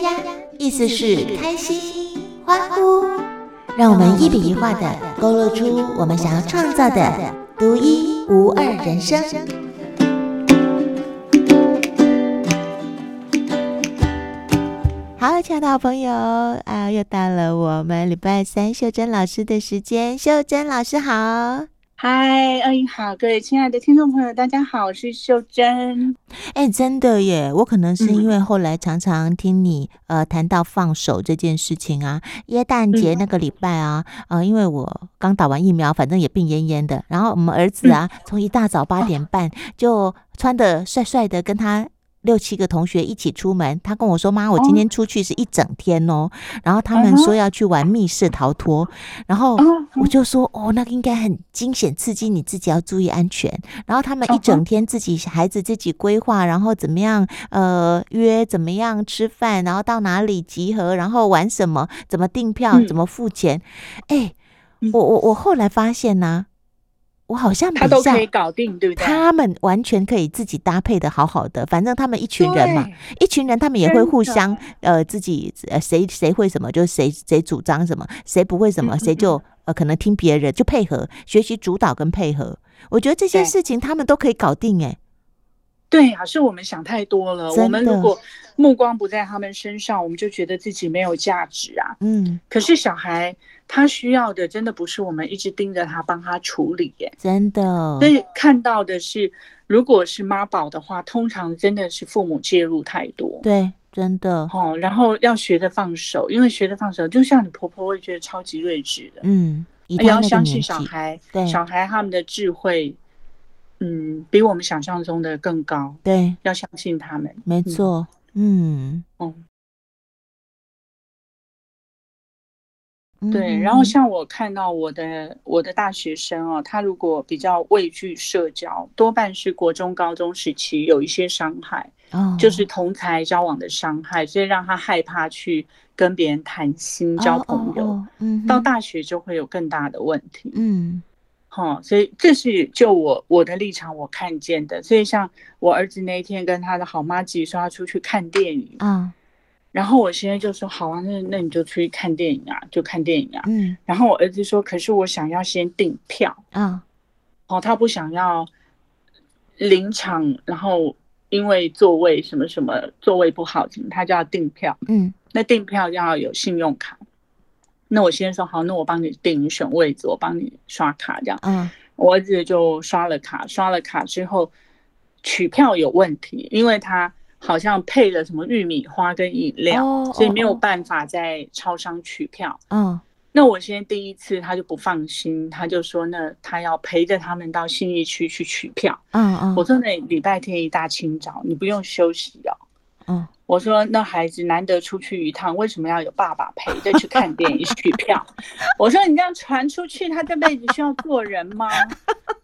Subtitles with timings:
[0.00, 3.04] 呀呀，意思是开心、欢呼。
[3.76, 9.22] 让我们一笔一画的勾勒出我们想要创造的独一无二人生。
[15.18, 20.18] 好，亲爱的好朋友啊，又到了我们礼拜三秀珍老师的时间。
[20.18, 21.66] 秀珍老师好。
[22.04, 26.16] 嗨，二英好，各位亲爱的听众朋友，大家好，我是秀珍。
[26.52, 41.86] 哎，真的耶，我可能是因为后来常常听你、嗯、呃谈到放手这件事情啊，耶诞节那个礼拜啊，嗯、呃，因为我刚打完疫苗，反正也病恹恹的，然后我们儿子啊，从、嗯、一大早八点半就穿的帅帅的跟他。
[42.22, 46.30] 六七个同学一起出门，他跟我说：“妈，我今天出去是一整天哦。”
[46.64, 48.88] 然后他们说要去玩密室逃脱，
[49.26, 49.56] 然后
[50.00, 53.52] 我就说：“哦，那个应该很惊险刺激，你自己要注意安全。”
[53.86, 63.60] 然后他们一整天自己孩子自己规划，然后怎么样呃约怎么样吃饭，然后到哪里集合，然后玩什么，怎么订票，怎么付钱。
[64.06, 64.32] 哎，
[64.92, 66.46] 我我我后来发现呢。
[67.32, 69.06] 我好像他都可以搞定，对不对？
[69.06, 72.86] 他们完全可以自己搭配的好好的，反正他们一群人嘛，
[73.20, 82.58] 一群人他们也会互相呃自己呃谁谁会什么就谁谁主张什么，谁不会什么谁就呃可能听别人就配合学习主导跟配合。
[82.90, 84.98] 我觉得这些事情他们都可以搞定哎。
[85.88, 87.50] 对啊，是我们想太多了。
[87.54, 88.18] 我们如果
[88.56, 91.96] 目光不在他们身上，我们就觉得自己没有价值啊。
[92.00, 93.34] 嗯，可是小孩。
[93.74, 97.98] 他需要的真的不是我们一直盯着他帮他处理耶，真的。
[98.00, 99.32] 所以看到的是，
[99.66, 103.40] 如果是妈宝的话，通常真的是父母介入太多。
[103.42, 104.46] 对，真的。
[104.52, 109.22] 哦，然后要学着放手，因为学着放手，就像你婆婆会觉得超级睿智的。
[109.24, 112.94] 嗯，也要相信小孩，对小孩他们的智慧，
[113.80, 115.96] 嗯，比我们想象中的更高。
[116.02, 117.34] 对，要相信他们。
[117.42, 118.06] 没错。
[118.34, 119.02] 嗯。
[119.16, 119.44] 哦、嗯。
[123.30, 141.00] 对，然后像我看到我的我的大学生哦，他如果比较畏惧社交，多半是国中高中时期有一些伤害，哦，就是同才交往的伤害，所以让他害怕去跟别人谈心交朋友，嗯，到大学就会有更大的问题，嗯，
[141.46, 149.12] 好，所以这是就我我的立场我看见的，所以像我儿子那一天跟他的好妈吉说他出去看电影，啊。
[149.72, 153.42] 然后我现在就说好啊，那那你就出去看电影啊，就看电影啊。
[153.46, 153.74] 嗯。
[153.86, 156.44] 然后我儿子说，可是我想要先订票。
[156.52, 156.78] 嗯。
[157.46, 158.46] 哦，他不想要
[159.56, 160.94] 临场，然后
[161.30, 164.76] 因为座位什么什么座位不好，他就要订票。
[164.88, 165.12] 嗯。
[165.32, 166.98] 那订票要有信用卡。
[167.88, 171.38] 那我先说好，那我帮你订，你选位置，我帮你刷卡这样。
[171.40, 171.70] 嗯。
[171.96, 174.52] 我儿子就刷了卡，刷了卡之后
[175.22, 177.10] 取票有问题，因为他。
[177.44, 182.58] 好像配了什么玉米花跟饮料，oh, 所以没有办法在超商取票。
[182.68, 182.98] 嗯，oh.
[183.32, 188.96] 那我先第一次他就不放心，他就说那他要陪着他们到信义区去取票。
[189.10, 192.54] 嗯嗯，我说那礼拜天一大清早你不用休息哦。
[193.08, 193.24] 嗯，oh.
[193.46, 198.24] 我说那孩子难得出去一趟，为什么要有爸爸陪着去看电影取票？
[198.78, 201.68] 我说你这样传出去，他这辈子需要做人吗？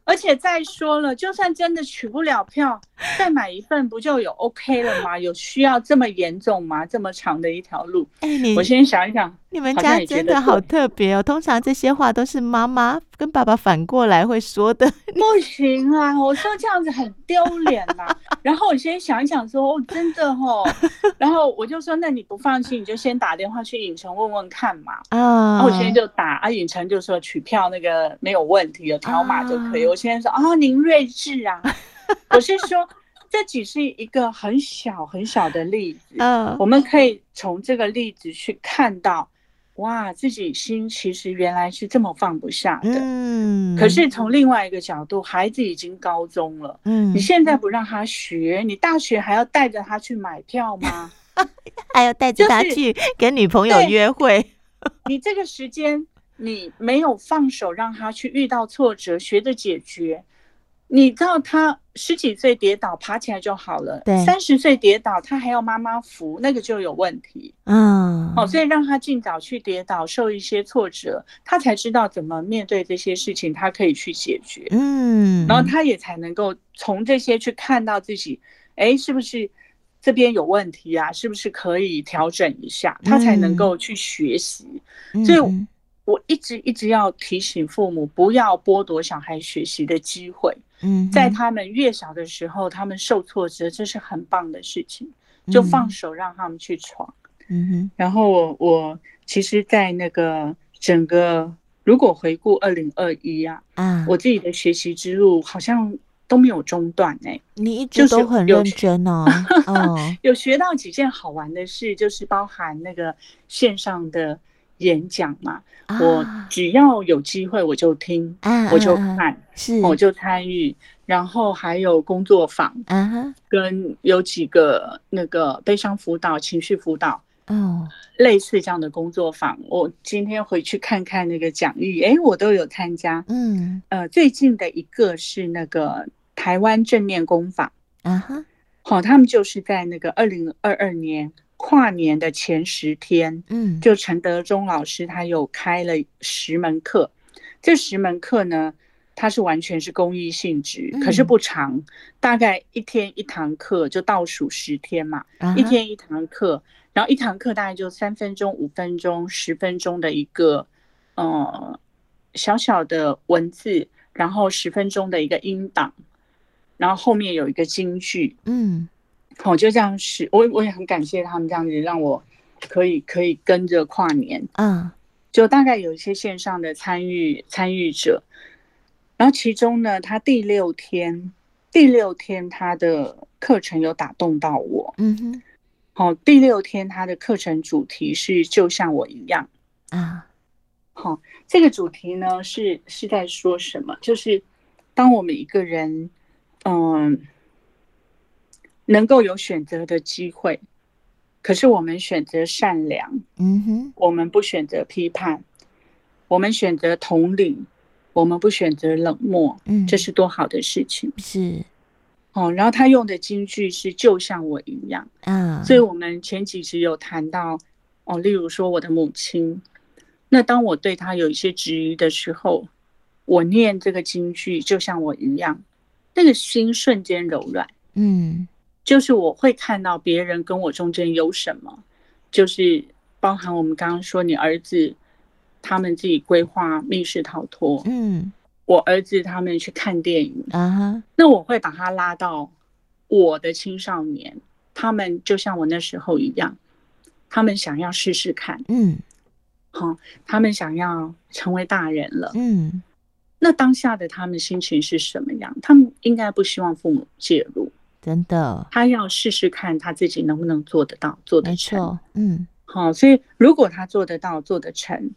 [0.09, 2.81] 而且再说了，就算真的取不了票，
[3.19, 5.19] 再买一份不就有 OK 了吗？
[5.19, 6.87] 有需要这么严重吗？
[6.87, 11.23] 这么长的一条路，哎，你我先想一想，你们家真的好特别哦。
[11.23, 14.91] 通常这些话都是妈妈跟爸爸反过来会说的。
[15.13, 18.07] 不行啊，我说这样子很丢脸呐。
[18.41, 20.67] 然后我先想一想说，哦，真的哦。
[21.19, 24.95] 然后我就说，那你不放心，你就先打电话去影城问问看嘛。
[25.11, 25.57] 啊。
[25.57, 29.85] 然后我现在就打啊，影城就说取票那个没有问题，有条码就可以。
[29.85, 29.98] 我。
[29.99, 31.61] 先生说：“哦，您睿智啊！
[32.31, 32.89] 我是说，
[33.29, 36.15] 这只是一个很小很小的例子。
[36.19, 39.29] 嗯，我们可以从这个例子去看到，
[39.75, 42.93] 哇，自己心其实原来是这么放不下的。
[42.95, 46.79] 嗯，可是从另外一个角度，孩子已经高中了。
[46.85, 51.11] 嗯，你现在不让他学，你大学还要带着他去买票吗？
[51.93, 54.53] 还要带着他去跟女朋友约会？
[55.09, 56.07] 你这个时间。”
[56.39, 60.25] 你没有放手让他去遇到挫折，学着解决。
[60.91, 64.01] 你知道他十几岁跌倒，爬起来就好了。
[64.07, 67.55] 对，三十岁跌倒，他还要妈妈扶，那个就有问题。
[67.65, 74.67] 嗯，哦，所以让他尽早去跌倒，受一些挫折，他才知道怎么面对这些事情，他可以去解决。
[74.71, 78.41] 嗯，然后他也才能够从这些去看到自己，
[78.77, 79.51] 哎，是不是
[80.01, 81.13] 这边有问题啊？
[81.13, 82.99] 是不是可以调整一下？
[83.05, 84.81] 他才能够去学习。
[85.13, 85.67] 嗯，所以。
[86.09, 90.57] 我一直一直要提醒父母，不要剥夺小孩学习的机会。
[90.81, 95.07] 嗯，在他们越小的时候，他们受挫折，这是很棒的事情，
[95.53, 97.13] 就放手让他们去闯。
[97.49, 97.91] 嗯哼。
[97.95, 105.95] 然后我我其实，在那个整个如果回顾二零二一啊，啊，我自己的学习之路好像
[106.27, 107.43] 都没有中断哎、欸。
[107.53, 109.27] 你一直都很认真哦。
[109.67, 113.15] 哦， 有学到几件好玩的事，就是包含那个
[113.47, 114.41] 线上的
[114.79, 115.63] 演讲嘛。
[115.87, 120.75] 啊、我只要有机会我就听，啊、我就看，是我就参与。
[121.07, 122.71] 然后还有工作坊，
[123.49, 127.89] 跟有几个那个悲伤辅导、情绪辅导，哦，
[128.19, 129.59] 类似这样的工作坊。
[129.71, 133.25] 我今天回去看看那个讲义，哎，我都有参加。
[133.29, 137.73] 嗯，呃，最近的一个是那个台湾正念工坊，
[138.03, 138.45] 啊哈，
[138.83, 147.11] 好，他们就是在那个二零二二年跨年的前十天，嗯，就陈德忠老师他有开了十门课，
[147.61, 148.73] 这十门课呢。
[149.21, 151.85] 它是完全是公益性质，可是不长，嗯、
[152.21, 156.63] 大概一天一堂课，就倒数十天嘛，啊、一天一堂课，
[156.93, 160.69] 然后一堂课大概就三分钟、五分钟、十分钟的一个，
[161.17, 161.81] 呃，
[162.35, 165.93] 小小的文字，然后十分钟的一个音档，
[166.77, 168.89] 然后后面有一个京剧，嗯，
[169.45, 172.23] 我就这样是，我我也很感谢他们这样子让我
[172.69, 174.91] 可以可以跟着跨年，嗯，
[175.31, 178.23] 就大概有一些线上的参与参与者。
[179.17, 181.33] 然后其中呢，他第六天，
[181.73, 184.95] 第六天他的课程有打动到我。
[184.99, 185.43] 嗯哼，
[185.93, 189.49] 好，第六天他的课程主题是就像我一样
[189.91, 190.27] 啊。
[190.93, 193.97] 好，这个主题呢是是在说什么？
[194.01, 194.43] 就是
[194.95, 196.11] 当我们一个人，
[196.65, 197.21] 嗯，
[198.89, 200.61] 能够有选择的机会，
[201.43, 205.45] 可是我们选择善良，嗯哼，我们不选择批判，
[206.27, 207.57] 我们选择同理。
[208.15, 211.13] 我们不选择冷漠，嗯，这是多好的事情。
[211.19, 211.63] 是，
[212.33, 217.57] 哦，然后他用的金句是就像我一样，嗯，所以我们前几集有谈到，
[218.03, 219.63] 哦，例如说我的母亲，
[220.31, 222.67] 那当我对他有一些质疑的时候，
[223.25, 225.63] 我念这个金句就像我一样，
[226.15, 228.49] 那个心瞬间柔软，嗯，
[228.89, 231.85] 就是我会看到别人跟我中间有什么，
[232.31, 232.83] 就是
[233.21, 234.95] 包含我们刚刚说你儿子。
[235.61, 238.33] 他们自己规划密室逃脱，嗯，
[238.65, 242.49] 我儿子他们去看电影，啊，那我会把他拉到
[243.09, 244.41] 我的青少年，
[244.73, 246.57] 他们就像我那时候一样，
[247.29, 248.99] 他们想要试试看，嗯，
[249.73, 252.81] 好，他们想要成为大人了，嗯，
[253.41, 255.55] 那当下的他们心情是什么样？
[255.61, 265.11] 他们应该不希望父母介入，真的，他要试试看他自己能不能做得到，做得成，嗯，好，所以如果他做得到，做得成。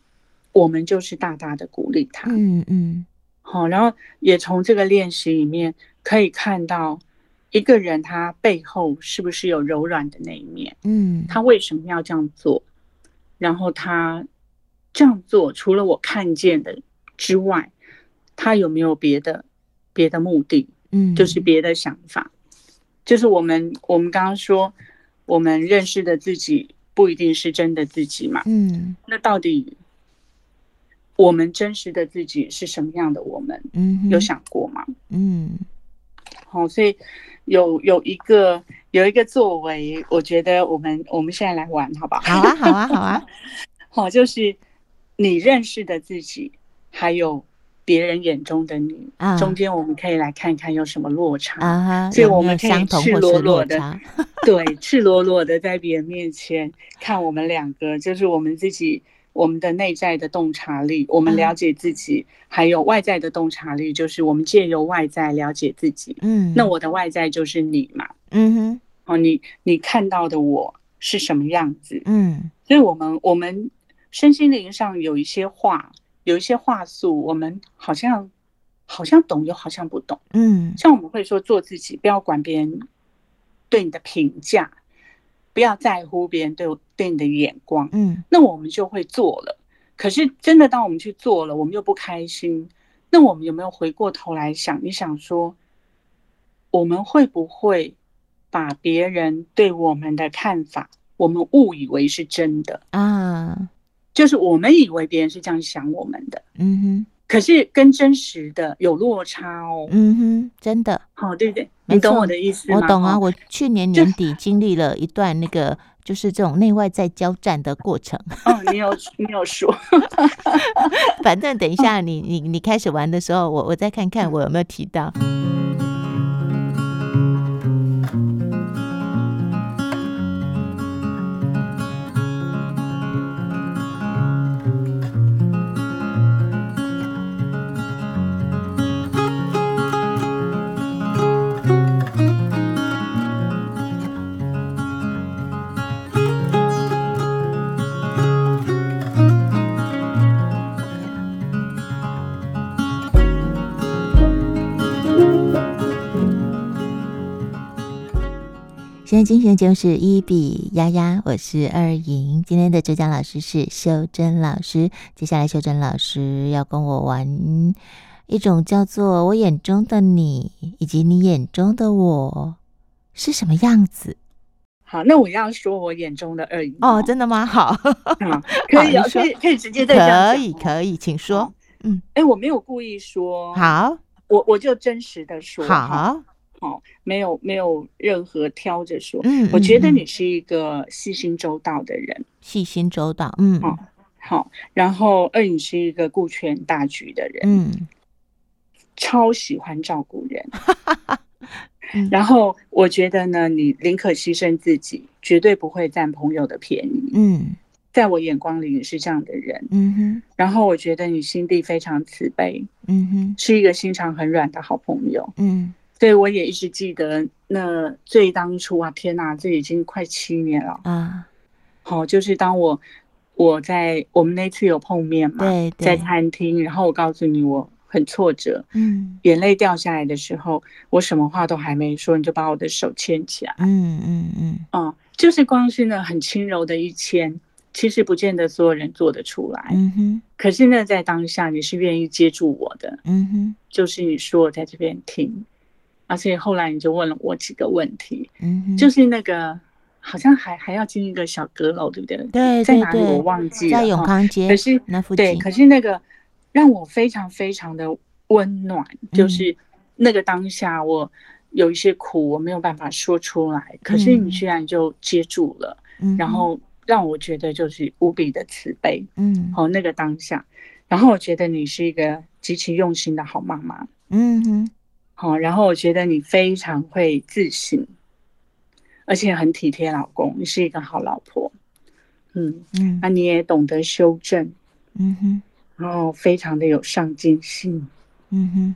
[0.53, 3.05] 我们就是大大的鼓励他，嗯嗯，
[3.41, 5.73] 好，然后也从这个练习里面
[6.03, 6.99] 可以看到
[7.51, 12.61] 一个人他背后是不是有柔软的那一面，嗯，他为什么要这样做？
[13.37, 14.27] 然后他
[14.91, 16.81] 这样做除了我看见的
[17.15, 17.71] 之外，
[18.35, 19.45] 他有没有别的
[19.93, 20.67] 别的目的？
[20.91, 22.29] 嗯，就是别的想法，
[23.11, 24.73] 就是我们我们刚刚说
[25.25, 29.75] 我们认识的自己不一定是真的自己嘛，嗯，那到底？
[31.17, 33.21] 我们真实的自己是什么样的？
[33.21, 34.85] 我们，嗯，有想过吗？
[35.09, 35.59] 嗯，
[36.47, 36.95] 好，所以
[37.43, 42.21] 有有一个有一个作为，我觉得我们我们现在来玩，好不好？
[42.21, 43.25] 好啊，好啊，好啊，
[43.89, 44.55] 好，就是
[45.17, 46.50] 你认识的自己，
[46.89, 47.43] 还有
[47.91, 52.10] 别人眼中的你，啊、中间我们可以来看看有什么落差啊？
[52.10, 54.00] 所以我们可以赤裸裸的，
[54.48, 56.71] 对，赤裸裸的在别人面前
[57.01, 59.03] 看我们两个，就是我们自己。
[59.33, 66.17] 我们的内在的洞察力，我们了解自己，嗯、还有外在的洞察力，就是我们借由外在了解自己。
[66.21, 68.05] 嗯，那我的外在就是你嘛。
[68.31, 72.01] 嗯哼，哦，你你看到的我是什么样子？
[72.03, 73.71] 嗯，所以我们我们
[74.12, 78.29] 身心灵上有一些话，有一些话术，我们好像
[78.85, 80.19] 好像懂，又好像不懂。
[80.33, 82.79] 嗯，像我们会说做自己，不要管别人
[83.69, 84.71] 对你的评价。
[85.53, 89.59] 不要在乎别人对对你的眼光，嗯，那我们就会做了。
[89.97, 92.69] 可是真的，当我们去做了，我们又不开心，
[93.09, 95.53] 那我们有没有回过头来想一想，说
[96.69, 97.93] 我们会不会
[98.49, 103.69] 把别人对我们的看法，我们误以为是真的啊？
[104.13, 107.06] 就是我们以为别人是这样想我们的，嗯哼。
[107.27, 112.77] 可是跟真实的有落差哦，嗯哼，真的，好，对对，你懂我的意思吗？
[112.77, 118.20] 我懂啊，我去年年底经历了一段那个，就是这种内外在交战的过程。
[118.44, 119.74] 哦，你有你有说，
[121.24, 125.13] 反正等一下你你你开始玩的时候，我我再看看我有没有提到。
[125.15, 125.61] 现
[159.21, 162.41] 在进行的就是一比丫丫，我是二莹。
[162.41, 164.89] 今天的主讲老师是修真老师。
[165.13, 167.27] 接下来，修真老师要跟我玩
[168.25, 172.55] 一种叫做“我眼中的你”以及“你眼中的我”
[173.13, 174.17] 是什么样子。
[174.81, 177.45] 好，那我要说我眼中的二莹哦，真的吗？
[177.45, 177.75] 好，
[178.69, 180.33] 可以，可以，可以直接再讲。
[180.33, 181.53] 可以，可以，请说。
[181.83, 183.53] 嗯，哎，我没有故意说。
[183.53, 183.95] 好，
[184.29, 185.63] 我我就真实的说。
[185.67, 186.19] 好。
[186.62, 193.77] 哦，没有没有任何挑着说，嗯，我觉得你是一个细心周到的人，细心周到，嗯，好，
[194.20, 197.88] 好，然后二你是一个顾全大局的人，嗯，
[198.96, 200.46] 超喜欢照顾人，
[202.12, 207.56] 然后我觉得呢，你宁可牺牲自己，绝对不会占朋友的便宜，嗯，
[207.91, 215.74] 在我眼光里你是这样的人，嗯哼，然后我觉得你心地非常慈悲，嗯哼，是一个心肠很软的好朋友，嗯。
[216.01, 220.79] 对，我也一直记得那最当初啊，天哪，这已经快七年了。
[220.84, 221.27] 啊！
[221.84, 222.81] 好，就是当我
[223.36, 237.39] 我在我们那次有碰面嘛，对，对，在餐厅，然后我告诉你我很挫折，嗯，眼泪掉下来的时候，我什么话都还没说，你就把我的手牵起来，嗯嗯嗯，哦，就是光是那很轻柔的一牵，
[237.75, 245.46] 其实不见得所有人做得出来，嗯哼，可是呢，在当下你是愿意接住我的，嗯哼，就是你说我在这边听。
[246.12, 249.58] 而且后来你就问了我几个问题，嗯，就是那个
[250.01, 252.18] 好像还还要进一个小阁楼，对不对？
[252.18, 253.77] 对，对，对，在哪里我忘记了。
[253.77, 255.25] 在永康街，可是那附近。
[255.25, 256.01] 对，可是那个
[256.51, 257.88] 让我非常非常的
[258.27, 259.56] 温暖，嗯，就是
[259.96, 261.10] 那个当下我
[261.51, 270.46] 有一些苦我没有办法说出来，嗯，可是你居然就接住了，嗯，然后让我觉得就是无比的慈悲，嗯，哦，那个当下，
[270.89, 274.70] 然后我觉得你是一个极其用心的好妈妈，嗯哼。
[275.21, 277.85] 好，然后我觉得你非常会自省，
[279.05, 281.51] 而且很体贴老公，你是一个好老婆，
[282.33, 284.51] 嗯嗯，那你也懂得修正，
[284.97, 285.41] 嗯哼，
[285.77, 287.87] 然后非常的有上进心，
[288.31, 288.75] 嗯哼，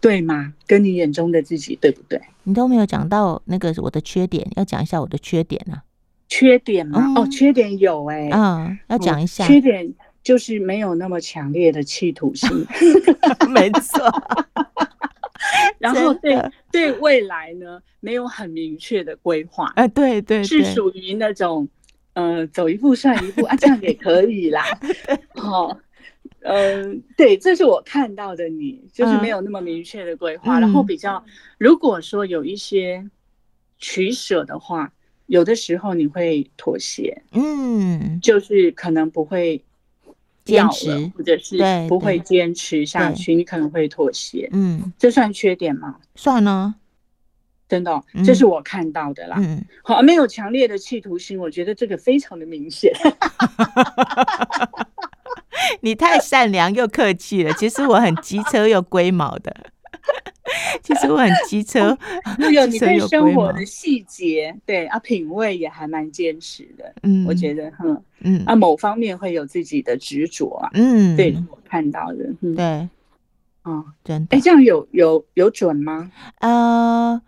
[0.00, 0.52] 对吗？
[0.66, 2.20] 跟你眼中的自己对不对？
[2.42, 5.84] 你都没有讲到那个我的缺点，要讲一下我的缺点啊？
[6.28, 7.00] 缺点吗？
[7.00, 9.94] 嗯、哦，缺点有哎、欸，嗯，要讲一下、嗯，缺点
[10.24, 12.48] 就是没有那么强烈的企图心，
[13.54, 14.02] 没错。
[15.92, 16.36] 然后对
[16.72, 21.68] 对未来呢，没有很明确的规划，哎，对对，对，是属于那种，
[22.14, 24.64] 呃，走一步算一步啊，这样也可以啦。
[25.36, 25.76] 好，
[26.40, 31.22] 嗯、呃，对，这是我看到的你，就是没有那么明确的规划，嗯、然后比较，
[31.58, 33.08] 如果说有一些
[33.78, 34.92] 取舍的话，
[35.26, 39.62] 有的时候你会妥协，嗯，就是可能不会。
[40.44, 41.58] 坚持，或者是
[41.88, 44.48] 不会坚持下去，你可能会妥协。
[44.52, 45.96] 嗯，这算缺点吗？
[46.14, 46.74] 算呢，
[47.68, 49.36] 真的、这是我看到的啦。
[49.38, 52.92] 嗯，好，没有强烈的企图心，我觉得这个非常的明显。
[55.80, 59.54] 你太善良又客气了，其实我很机车又龟毛的。
[60.82, 61.96] 其实我很机车，
[62.38, 66.94] 那个你对生活的细节，对啊，品味也还蛮坚持的。
[67.02, 70.68] 嗯，我觉得，哼，嗯，啊，某方面会有自己的执着啊。
[70.74, 72.88] 嗯，对，我看到的，嗯、对，
[73.62, 74.36] 哦，真的。
[74.36, 76.10] 哎，这样有有有准吗？
[76.40, 77.20] 呃，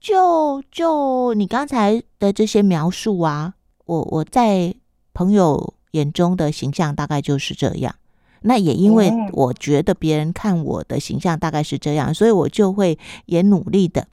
[0.00, 3.54] 就就你刚才的这些描述啊，
[3.86, 4.74] 我我在
[5.12, 7.94] 朋友眼中的形象大概就是这样。
[8.46, 14.06] 那也因为我觉得别人看我的形象大概是这样，所以我就会也努力的，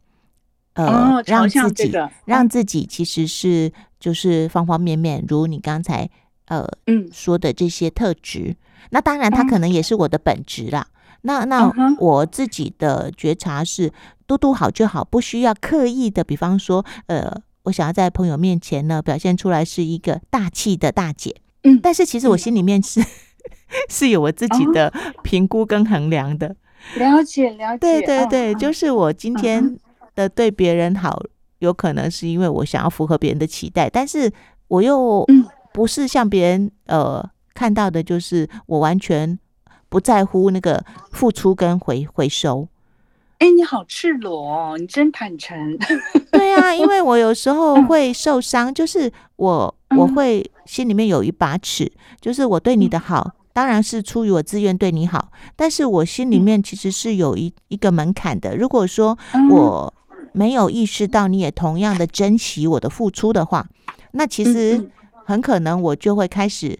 [0.74, 1.92] 呃，让自己
[2.24, 6.10] 让自己其实是就是方方面面，如你刚才
[6.46, 8.56] 呃嗯说的这些特质。
[8.92, 10.88] 那当然，他可能也是我的本质啦。
[11.24, 11.70] 那那
[12.00, 13.92] 我自己的觉察是，
[14.26, 16.24] 嘟嘟好就好，不需要刻意的。
[16.24, 23.04] 比方说，呃，我想要在朋友面前呢表现出来是一个大气的大姐，嗯，但是其实我心里面是。
[23.90, 24.92] 是有我自己的
[25.24, 26.56] 评估跟衡量的，
[26.98, 27.80] 了解了解。
[27.80, 29.78] 对对对，就是我今天
[30.16, 31.22] 的对别人好，
[31.60, 34.32] 有可能是因为我想要符合别人的期待，但是
[34.68, 35.26] 我又
[35.74, 39.38] 不是像别人呃看到的，就是我完全
[39.90, 42.68] 不在乎那个付出跟回回收。
[43.40, 45.58] 哎，你好赤裸哦，你真坦诚。
[46.32, 53.32] 对啊，因为我有时候会受伤，就是我我会心里面有一把尺，就是我对你的好。
[53.54, 58.56] 当然是出于我自愿对你好，但是我心里面其实是有一一个门槛的。
[58.56, 59.18] 如果说
[59.50, 59.94] 我
[60.32, 63.68] 没有意识到你也同样的珍惜我的付出的话，
[64.12, 64.90] 那其实
[65.26, 66.80] 很可能我就会开始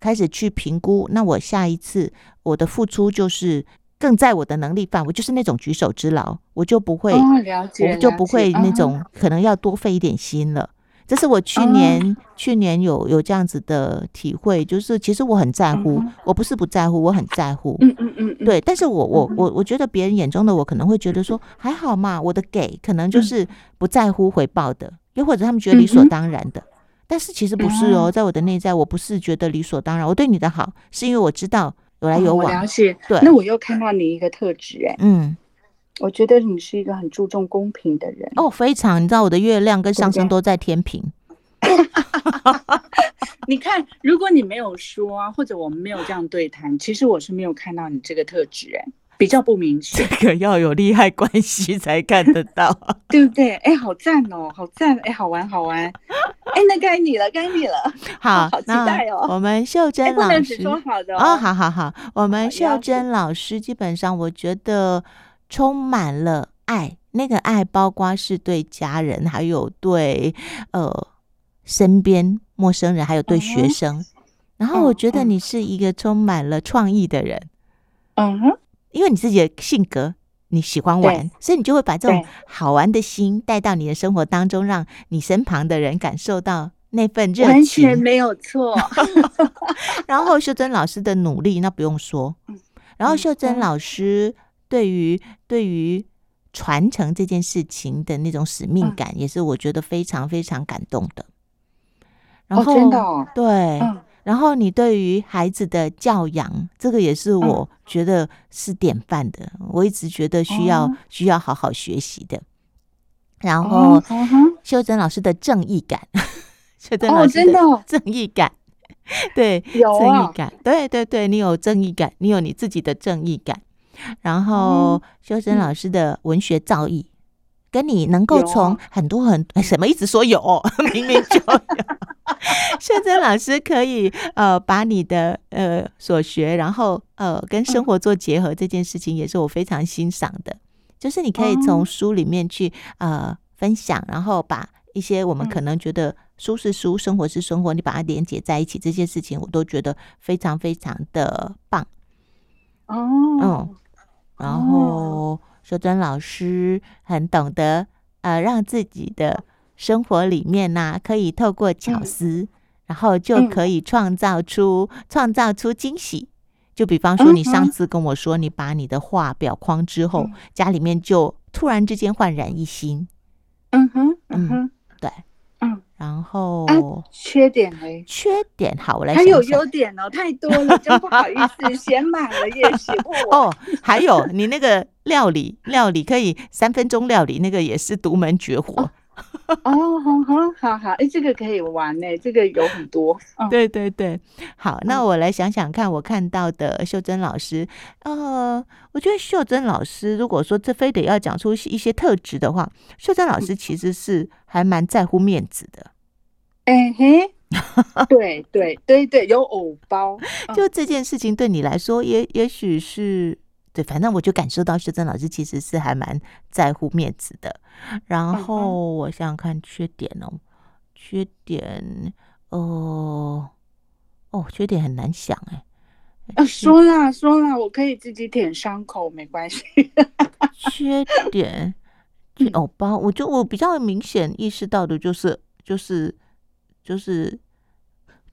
[0.00, 1.08] 开始去评估。
[1.12, 2.12] 那我下一次
[2.42, 3.64] 我的付出就是
[3.96, 10.68] 更在我的能力范围，就是那种举手之劳，我就不会，我就不会那种可能要多费一点心了。
[11.08, 12.16] 这是我去年、uh.
[12.36, 16.08] 去年有有这样子的体会，就是其实我很在乎，uh.
[16.24, 17.78] 我不是不在乎，我很在乎。
[17.80, 18.60] 嗯嗯嗯，对。
[18.60, 23.48] 但是我我我我觉得别人眼中的我可能会觉得说还好嘛，我的给可能就是
[23.78, 26.60] 不在乎回报的，又或者他们觉得理所当然的。
[26.60, 26.64] Uh.
[27.06, 30.06] 但是其实不是哦，在我的内在，我不是觉得理所当然。
[30.06, 32.46] 我对你的好，是因为我知道有来有往。
[32.52, 32.94] Uh 了解。
[33.08, 33.18] 对。
[33.22, 35.34] 那我又看到你一个特质，哎，嗯，
[36.00, 38.30] 我觉得你是一个很注重公平的人。
[38.36, 39.02] 哦，非常。
[39.02, 41.02] 你知道我的月亮跟上升都在天平。
[43.48, 48.84] 你看，如果你没有说啊，或者我们没有这样对谈，其实我是没有看到你这个特质，哎，
[49.16, 50.06] 比较不明显。
[50.20, 52.72] 这个要有利害关系才看得到，
[53.08, 53.56] 对不对？
[53.56, 55.78] 哎，好赞哦，好赞，哎，好玩，好玩。
[55.78, 57.74] 哎，那该你了，该你了。
[58.20, 59.26] 好，好期待哦。
[59.30, 61.92] 我们秀珍老师说好的哦，好好好。
[62.14, 65.02] 我们秀珍老师基本上，我觉得
[65.48, 70.34] 充满了爱，那个爱包括是对家人，还有对
[70.72, 71.08] 呃。
[71.70, 74.06] 身边陌生人，还有对学生，uh.
[74.56, 77.38] 然后我觉得你是一个充满了创意的人，
[78.14, 78.58] 嗯哼，
[78.90, 80.14] 因为你自己的性格，
[80.48, 88.74] 你喜欢玩，所以你就会把这种好玩的心带到你的生活当中，让你身旁的人感受到那份热情，完全没有错。
[90.08, 92.34] 然后秀珍老师的努力，那不用说，
[92.96, 94.34] 然后秀珍老师
[94.68, 96.04] 对于对于
[96.52, 101.24] 传承这件事情的那种使命感，也是我觉得非常非常感动的。
[102.46, 103.44] 然后、哦真的哦、对、
[103.80, 109.52] 嗯，然后你对于孩子的教养，这个也是我觉得是典范的。
[109.60, 112.40] 嗯、我一直觉得需要、哦、需要好好学习的。
[113.40, 114.02] 然后、
[114.64, 116.08] 修真老师的正义感，
[116.78, 118.50] 修真老师的正义感，
[118.82, 123.62] 哦、对，有、啊、正义感，对对对，你有正义感，你有你自己的正义感。
[124.20, 127.04] 然后、修真老师的文学造诣。
[127.70, 130.40] 跟你能够从很多很、啊、 什么一直说有，
[130.94, 131.60] 明明就有。
[132.80, 140.56] 修真老师可以呃把你的呃所学，然后呃跟生活做结合，这件事情也是我非常欣赏的。
[140.98, 151.86] 就是你可以从书里面去呃分享，然后把一些我们可能觉得书是书，生活是生活，你把它连接在一起，这些事情我都觉得非常非常的棒。
[152.86, 152.96] 哦，
[153.42, 153.76] 嗯，
[154.38, 155.38] 然后。
[155.60, 157.86] 秀珍老师很懂得，
[158.22, 159.44] 呃，让自己的
[159.76, 162.48] 生活里面呢、啊，可以透过巧思、嗯，
[162.86, 166.30] 然后就可以创造出、嗯、创造出惊喜。
[166.74, 173.06] 就比方说，你上次跟我说，你把你的画裱框之后、嗯，家里面就突然之间焕然一新。
[173.72, 175.10] 嗯哼，嗯哼，对。
[175.96, 176.74] 然后、啊、
[177.10, 178.04] 缺点嘞？
[178.06, 179.32] 缺点好，我来想想。
[179.32, 183.46] 还有优点哦，太多了，真不好意思， 写满了也写不完。
[183.48, 188.82] 哦，还有你那个料理，料理可以三分钟料理，那个也是独门绝活。
[188.82, 188.90] 哦
[189.64, 193.18] 哦，好好好好，哎，这个可以玩呢，这个有很多。
[193.36, 194.18] 哦、对对对，
[194.56, 197.66] 好，那我来想想看，我看到的秀珍老师，
[198.04, 205.92] 呃，我觉得秀珍老师，如果说这非得要讲出一些特质的话，秀珍老师其实是还蛮在乎面子的。
[206.64, 207.30] 哎嘿，
[208.08, 210.18] 对对对对，有偶包，
[210.54, 213.38] 就这件事情对你来说也，也也许是。
[213.78, 217.60] 对，反正我就感受到秀珍老师其实是还蛮在乎面子的。
[218.06, 220.32] 然后我想想看缺点哦，
[220.96, 222.12] 缺点
[222.48, 223.48] 哦
[224.32, 225.64] 哦，缺点很难想哎。
[226.34, 229.62] 啊，说啦说啦，我可以自己舔伤口，没关系。
[230.72, 231.72] 缺点，
[232.54, 236.12] 偶包，我就我比较明显意识到的就是就是
[236.82, 237.38] 就是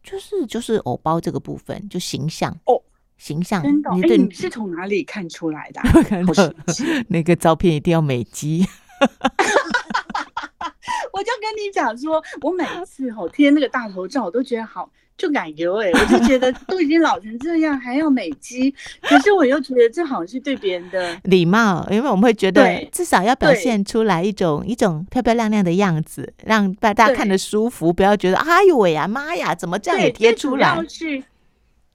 [0.01, 2.81] 就是就是偶包这个部分，就形象哦。
[3.17, 3.89] 形象，真的？
[4.17, 5.89] 你是从哪里看出来的、啊？
[7.10, 8.65] 那个照片一定要美肌。
[11.12, 18.73] 我就跟你讲说，我每次吼贴那个大头照，我都觉得好就奶油哎，我就觉得都已经老成这样，还要美肌。
[19.01, 30.78] 可是我又觉得这好像是对别人的礼貌，因为我们会觉得至少要表现出来一种一种漂漂亮亮的样子，让大家看得舒服，不要觉得哎呦喂呀妈呀，怎么这样也贴出来？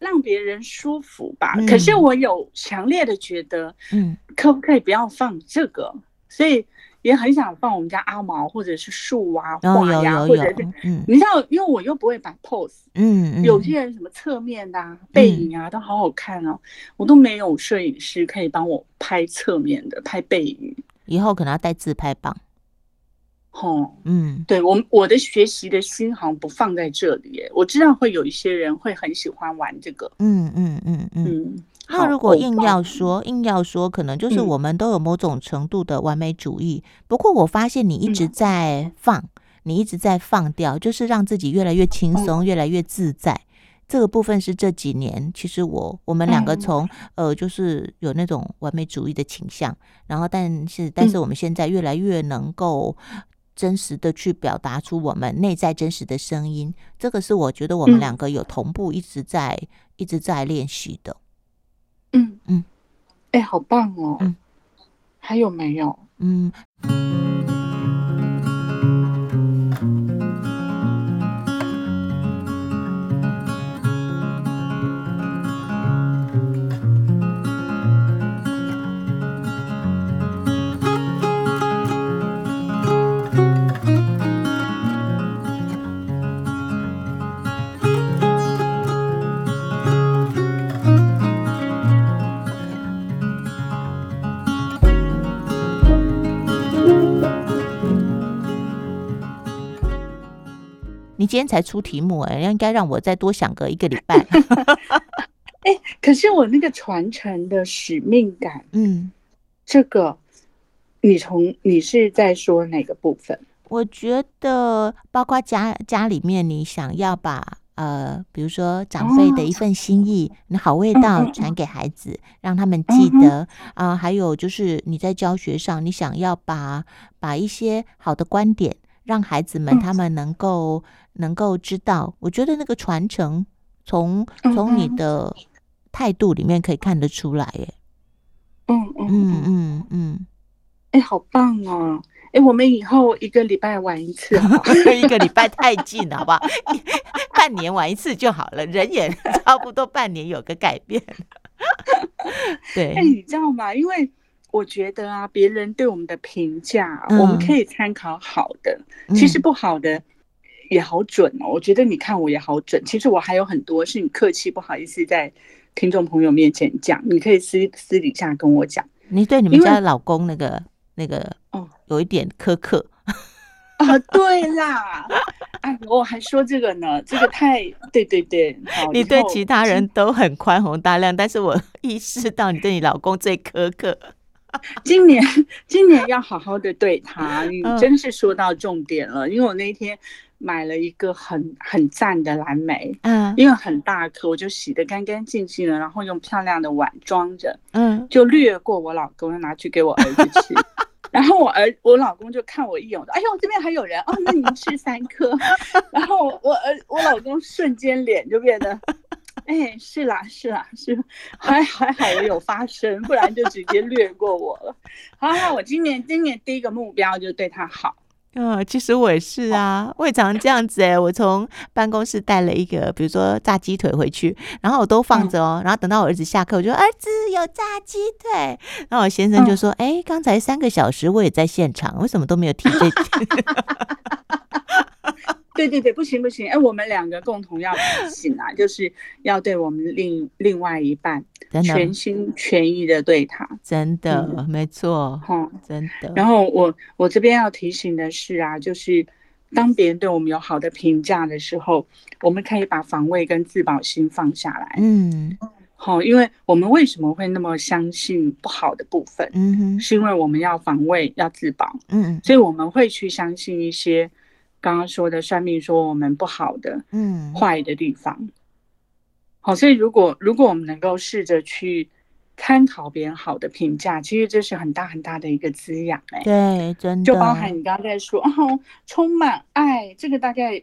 [0.01, 1.67] 让别人舒服吧、嗯。
[1.67, 5.95] 可是我有强烈的觉得，嗯，可不可以不要放这个？
[6.29, 6.65] 所以
[7.03, 16.59] 也很想放我们家阿毛，或者是树啊、花呀，或者是，嗯，你知道，因为我又不会摆 pose，嗯，有些人什么侧面的、啊、背影啊，都好好看哦、
[16.97, 20.75] 我都没有摄影师可以帮我拍侧面的、拍背影。
[21.07, 22.37] 以后可能要带自拍棒。
[23.53, 27.51] 哦，嗯，对我我的学习的心好像不放在这里耶。
[27.55, 36.83] 我知道会有一些人会很喜欢玩这个，嗯嗯嗯嗯，嗯，那如果硬要说，硬要说，可能就是我们都有某种程度的完美主义。
[36.85, 39.29] 嗯、不过我发现你一直在放，嗯、
[39.65, 43.41] 你一直在放掉，就是让自己越来越轻松，嗯、越来越自在。
[43.89, 46.85] 这个部分是这几年，其实我我们两个从、
[47.17, 52.97] 嗯、呃，就是有那种完美主义的倾向，然后但是但是我们现在越来越能够
[53.61, 61.15] 真实的去表达出我们内在真实的声音，这个是我觉得我们两个有同步一直在、嗯、一直在练习的。
[62.15, 62.65] 嗯嗯，
[63.33, 64.17] 哎、欸，好棒哦！
[64.21, 64.35] 嗯，
[65.19, 65.99] 还有没有？
[66.17, 66.51] 嗯。
[101.21, 104.17] 你今天才出题目哎、欸，应该让我再多想个一个礼拜。
[105.61, 109.13] 哎、欸，可是我那个传承的使命感，嗯，
[109.67, 110.17] 这个
[111.03, 113.39] 你从你是在说哪个部分？
[113.69, 123.97] 我觉得包括家家里面，你想要把呃，比如说长辈的一份心意，好味道传给孩子，嗯、让他们记得啊、呃。
[123.97, 126.83] 还有就是你在教学上，你想要把
[127.19, 128.75] 把一些好的观点。
[129.11, 133.45] 让孩子们他们能够、嗯、能够知道，我觉得那个传承
[133.85, 135.35] 从从你的
[135.91, 137.75] 态度里面可以看得出来耶。
[138.69, 140.27] 嗯嗯嗯嗯嗯，
[140.93, 142.01] 哎、欸，好棒哦！
[142.27, 144.37] 哎、欸，我们以后一个礼拜玩一次，
[144.95, 146.39] 一个礼拜太近了，好不好？
[147.35, 149.11] 半年玩一次就好了，人也
[149.45, 151.03] 差不多半年有个改变。
[152.77, 153.75] 对，哎、欸，你知道吗？
[153.75, 154.09] 因为。
[154.53, 158.81] 我觉得啊，别人对我们的评价，嗯、我们可以参考好的，
[159.15, 160.03] 其实不好的
[160.69, 161.47] 也好准哦。
[161.47, 165.33] 嗯、我觉得你看我也好准，其实我还有很多是你客气不好意思在
[165.75, 168.85] 听众朋友面前讲，你可以私私底下跟我讲。
[169.09, 170.63] 你对你们家的老公那个
[170.95, 172.85] 那个哦，有一点苛刻
[173.79, 173.99] 啊？
[174.13, 175.07] 对啦，
[175.63, 178.57] 哎，我还说这个呢，这个太对对对。
[178.93, 183.99] 你对其他人都很宽宏大量，但是我意识到你对你老公最苛刻。
[184.85, 185.23] 今年，
[185.67, 187.45] 今年要好好的对他。
[187.45, 189.99] 你真是说到重点了，因为我那天
[190.39, 200.55] 买了一个很很赞的蓝莓，嗯，因为很大颗，我就洗得干干净净的，然后用漂亮的碗装着，嗯，就略过我老公，拿去给我儿子吃。
[201.11, 205.37] 然后我儿我老公就看我一眼，我说：“哎呦，这边还有人哦，那你吃三颗。”
[205.91, 208.79] 然后我儿我老公瞬间脸就变得。
[209.47, 210.99] 哎，是啦，是啦，是，
[211.39, 214.75] 还还好我有发声，不然就直接略过我了。
[215.19, 217.97] 好好，我今年今年第一个目标就是对他好。
[218.35, 220.97] 嗯，其实我也是啊，哦、我也常这样子哎。
[220.97, 225.61] 我从办公室带了一个，比如说炸鸡腿回去，然后我都放着哦。
[225.61, 228.57] 嗯、然后等到我儿子下课，我就说儿子有炸鸡腿。
[228.89, 232.91] 然后我先生就说：“哎、嗯，刚才三个小时我也在现场，为什么都没有提这件？”
[235.61, 238.91] 对对对，不行不行，哎，我们两个共同要提醒啊，就是
[239.23, 241.23] 要对我们另另外一半
[241.63, 246.11] 全心全意的对他，真的、嗯、没错，哈，真的。
[246.17, 249.07] 然后我我这边要提醒的是啊，就是
[249.53, 251.87] 当别人对我们有好的评价的时候，
[252.23, 255.37] 我们可以把防卫跟自保心放下来，嗯，
[255.77, 259.29] 好，因为我们为什么会那么相信不好的部分？
[259.35, 264.11] 嗯哼，是因为我们要防卫要自保，嗯，所以我们会去相信一些。
[264.61, 268.29] 刚刚说的算命说我们不好的，嗯，坏的地方，
[269.41, 271.89] 好，所以如果如果我们能够试着去
[272.37, 276.99] 参考别人好的评价，其实这是很大很大的一个滋养，哎，对，真。
[276.99, 280.63] 的，就包含你刚刚在说哦，充满爱，这个大概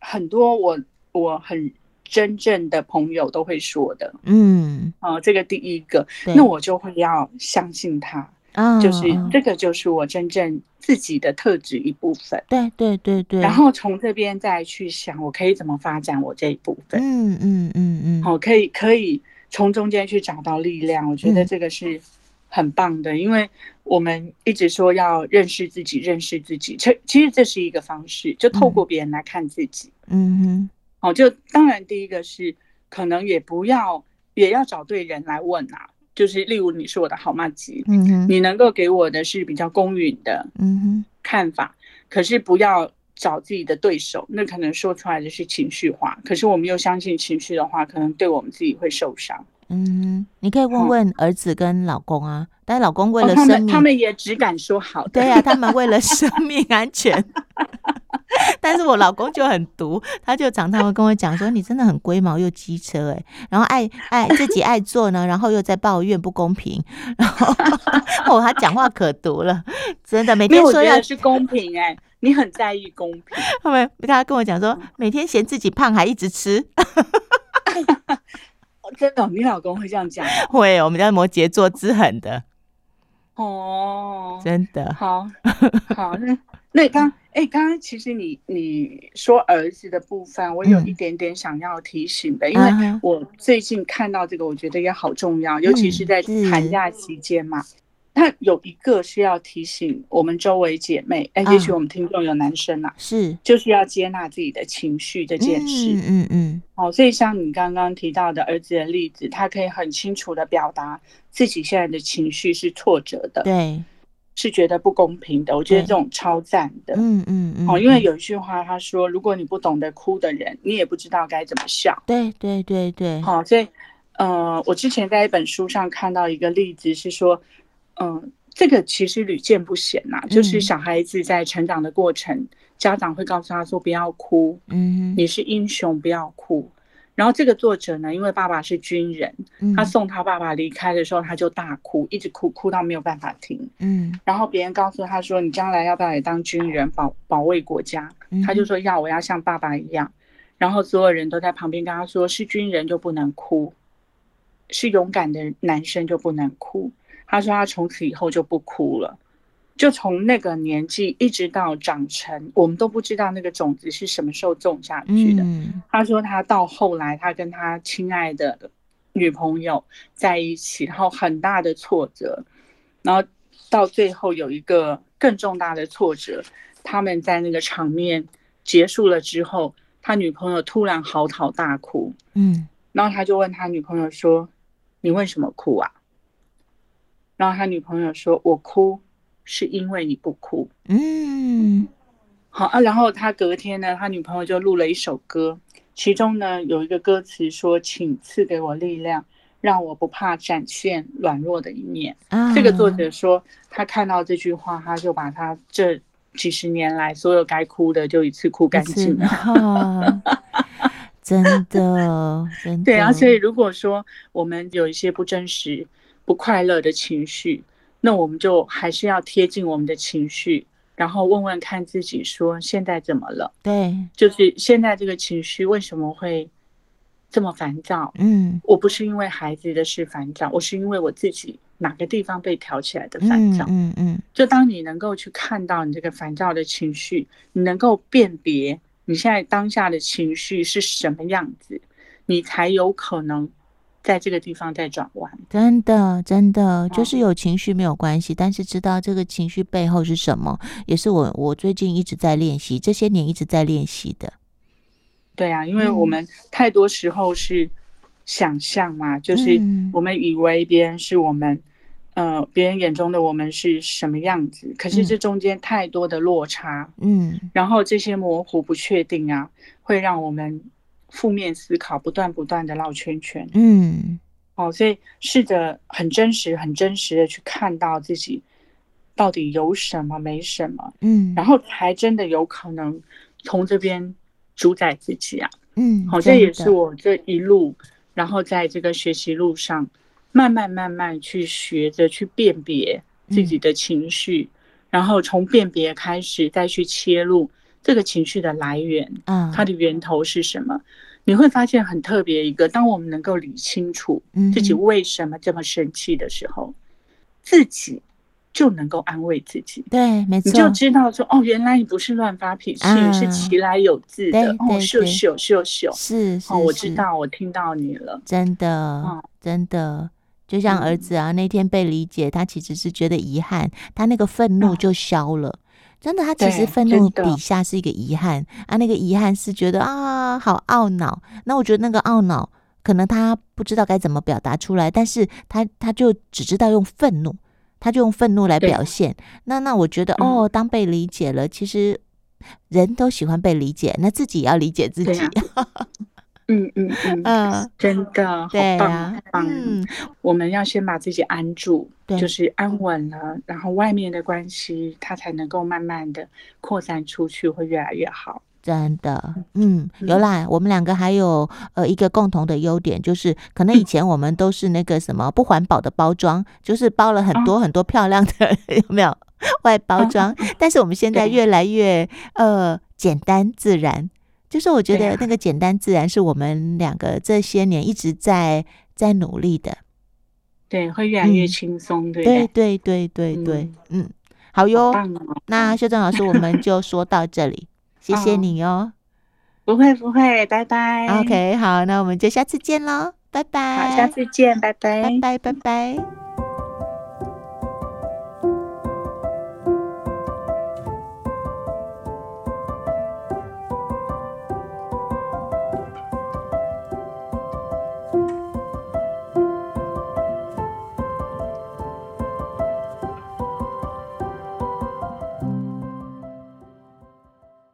[0.00, 0.78] 很多我
[1.12, 1.72] 我很
[2.04, 8.30] 真正的朋友都会说的，嗯，哦，这个第一个，那我就会要相信他。
[8.56, 12.42] 啊，就是这个，就是我真正自己的特质一部分。
[12.48, 13.38] 对对对对。
[13.40, 16.98] 然后从这边再去想，我可以怎么发展我这一部分。
[17.00, 18.22] 嗯嗯嗯嗯。
[18.22, 21.08] 好，可以可以从中间去找到力量。
[21.08, 22.00] 我觉得这个是
[22.48, 23.48] 很棒的，因为
[23.84, 26.76] 我们一直说要认识自己，认识自己。
[26.78, 29.92] 其其实这是一个方式，就透过别人来看自己。
[30.06, 30.70] 嗯哼。
[31.00, 32.56] 哦，就当然第一个是
[32.88, 35.90] 可能也不要也要找对人来问啊。
[36.16, 41.76] 就是，例如你是我的好妈吉，嗯哼，你能够给我的是比较公允的，嗯哼，看法。
[42.08, 46.18] 可是不要找自己的对手，那可能说出来的是情绪化。
[46.24, 49.44] 可是我们又相信情绪的话，可能对我们自己会受伤。
[49.68, 55.06] 嗯，你可以问问儿子跟老公啊，但是老公为了生命，哦、他们他们也只敢说好。
[55.08, 57.22] 对呀、啊，他们为了生命安全。
[58.60, 66.82] 但是我老公就很毒，他就常常会跟我讲说：“你真的很龟毛又机车哎，然后爱爱自己爱做呢，然后又在抱怨不公平，
[67.18, 67.46] 然后
[68.26, 69.62] 哦，他讲话可毒了，
[70.04, 73.22] 真的每天说要是公平哎，你很在意公平。
[73.62, 76.66] 后面他跟我讲说，每天嫌自己胖还一直吃，
[78.96, 80.26] 真的，你老公会这样讲？
[80.48, 82.42] 会，我们家摩羯座之狠的
[83.34, 85.28] 哦，真的，好
[85.94, 86.36] 好那。
[86.72, 97.62] 那刚哎，刚刚其实你你说儿子的部分，我有一点点想要提醒的，嗯、因为我最近看到这个，我觉得也好重要，嗯、尤其是在寒假期间嘛。
[98.14, 105.92] 那有一个是要提醒我们周围姐妹，哎、嗯，也许我们听众有男生呐、啊，是就是要接纳自己的情绪这件事。
[105.92, 106.62] 嗯嗯嗯。
[106.76, 110.98] 哦，所以像你刚刚提到的儿子的例子，他可以很清楚的表达
[111.30, 113.42] 自己现在的情绪是挫折的。
[113.42, 113.78] 对。
[114.36, 116.94] 是觉得不公平的，我觉得这种超赞的。
[116.96, 117.66] 嗯嗯嗯。
[117.68, 123.20] 哦，因为有一句话，他说：“如果你不懂得哭的人，你也不知道该怎么笑。”对对对对。
[123.22, 123.66] 好，所以，
[124.18, 127.40] 呃，我之前在一本书上看到一个例子，是说，
[127.94, 128.22] 嗯、呃，
[128.52, 136.70] 这个其实屡见不鲜呐、啊，就是小孩子在成长的过程，嗯、家长会告诉他说：“不要哭，嗯，你是英雄，不要哭。”
[137.16, 139.34] 然后这个作者呢，因为爸爸是军人，
[139.74, 143.68] 他送他爸爸离开的时候，他就大哭，一直哭，哭到没有办法停。
[143.78, 148.08] 嗯，然后别人告诉他说：“你将来要不要也当军人，保保卫国家？”
[148.46, 150.12] 他就说：“要，我要像爸爸一样。”
[150.58, 153.72] 然后所有人都在旁边跟他说：“是军人就不能哭，
[154.68, 156.92] 是勇敢的男生就不能哭。”
[157.26, 159.18] 他说他从此以后就不哭了。
[159.76, 165.42] 就从那个年纪一直到长成，我们都不知道那个种子是什么时候种下去的。
[165.42, 168.70] 嗯、他说他到后来，他跟他亲爱的
[169.12, 169.84] 女朋友
[170.14, 172.42] 在一起，然后很大的挫折，
[173.02, 173.22] 然后
[173.68, 176.42] 到最后有一个更重大的挫折，
[176.82, 178.26] 他们在那个场面
[178.64, 182.14] 结束了之后，他女朋友突然嚎啕大哭。
[182.32, 184.48] 嗯，然后他就问他女朋友说
[185.02, 185.90] ：“你为什么哭啊？”
[187.36, 188.98] 然后他女朋友说：“我哭。”
[189.46, 191.86] 是因为你不哭，嗯，
[192.50, 192.80] 好啊。
[192.80, 195.58] 然后他隔天呢，他女朋友就录了一首歌，
[195.94, 199.24] 其中呢有一个歌词说：“请赐给我力量，
[199.60, 206.00] 让我不怕展现软弱的一面。”啊，这个作者说，他看到这句话，他就把他这
[206.34, 210.22] 几十年来所有该哭的就一次哭干净了。
[211.22, 212.84] 真的，真的。
[212.84, 215.86] 对啊，所以如果说我们有一些不真实、
[216.24, 217.62] 不快乐的情绪，
[218.06, 220.64] 那我们就还是要贴近我们的情绪，
[220.94, 223.52] 然后问问看自己说现在怎么了？
[223.64, 226.48] 对，就是现在这个情绪为什么会
[227.28, 228.14] 这么烦躁？
[228.18, 233.66] 嗯，我不是因为孩子的事烦躁，我是因为我自己哪个地方被挑起来的烦躁。
[233.68, 241.80] 嗯嗯，就当你能够去看到你这个烦躁的情绪，你能够辨别你现在当下的情绪是什么样子，
[242.26, 243.50] 你才有可能。
[244.06, 254.32] 在这个地方在转弯，真的，真的就是有情绪没有关系，但是知道这个情绪背后是什么，也是我我最近一直在练习，这些年一直在练习的。
[255.34, 257.68] 对啊，因为我们太多时候是
[258.24, 259.60] 想象嘛，嗯、就是
[259.92, 261.60] 我们以为别人是我们，
[262.14, 269.50] 呃，别人眼中的我们是什么样子，可是这中间太多的落差，嗯，然后这些模糊不确定啊，
[269.82, 270.60] 会让我们。
[271.16, 273.48] 负面思考，不断不断的绕圈圈。
[273.54, 274.20] 嗯，
[274.54, 278.42] 哦，所以试着很真实、很真实的去看到自己
[279.14, 280.92] 到底有什么、没什么。
[281.00, 283.00] 嗯，然后才真的有可能
[283.38, 284.14] 从这边
[284.54, 285.48] 主宰自己啊。
[285.76, 287.74] 嗯，好，这也是我这一路，
[288.12, 289.88] 然后在这个学习路上，
[290.32, 294.50] 慢慢慢慢去学着去辨别自己的情绪，嗯、
[294.90, 297.50] 然后从辨别开始再去切入。
[297.86, 300.80] 这个情绪的来源，嗯，它的源头是什么？
[301.22, 304.20] 你会发现很特别一个，当我们能够理清楚
[304.52, 306.74] 自己为什么这么生气的时候，
[307.44, 308.02] 自己
[308.52, 309.84] 就能够安慰自己。
[309.88, 314.56] 对，没错，你就知道说，哦，原来你不是乱发脾气，你是其来有自的。
[314.58, 320.10] 哦，秀秀秀秀，是哦，我知道，我听到你了，真的，真的，
[320.48, 325.60] 就像儿子啊，那天被理解，他其实是觉得遗憾，他那个愤怒就消了。
[326.00, 331.20] 真的，他其实愤怒底下是一个遗憾啊，那个遗憾是觉得啊，好懊恼。
[331.44, 332.48] 那我觉得那个懊恼，
[332.82, 337.34] 可能他不知道该怎么表达出来，但是他他就只知道用愤怒，
[337.80, 339.16] 他就用愤怒来表现。
[339.44, 342.00] 那那我觉得哦，当被理解了，其实
[342.68, 345.20] 人都喜欢被理解，那自己也要理解自己。
[346.48, 349.46] 嗯嗯嗯嗯，真的好棒好棒。
[349.48, 349.84] 嗯，
[350.22, 352.78] 我们要先把自己安住，就是安。
[352.78, 356.28] 稳了，然后外面的关系它才能够慢慢的
[356.60, 358.42] 扩散出去，会越来越好。
[358.62, 369.16] 真的，嗯，有啦，我们两个还有呃一个共同的优点，就是可能以前我们都是那个什么不环保的包装，就是包了很多很多漂亮的， 有没有？
[369.62, 370.34] 外包装？
[370.58, 374.10] 但是我们现在越来越呃简单自然，
[374.48, 379.78] 就是我觉得那个简单自然是我们两个这些年一直在在努力的，
[380.68, 384.08] 对，会越来越轻松，对对对对对对，嗯，
[384.52, 384.94] 好哟，
[385.46, 387.68] 那秀珍老师，我们 就说到这里。
[388.00, 388.92] 谢谢你哦，
[389.64, 391.08] 不会不会，拜拜。
[391.18, 393.90] OK，好，那我们就下次见喽，拜拜。
[393.90, 396.25] 好，下次见，拜拜，拜拜，拜拜。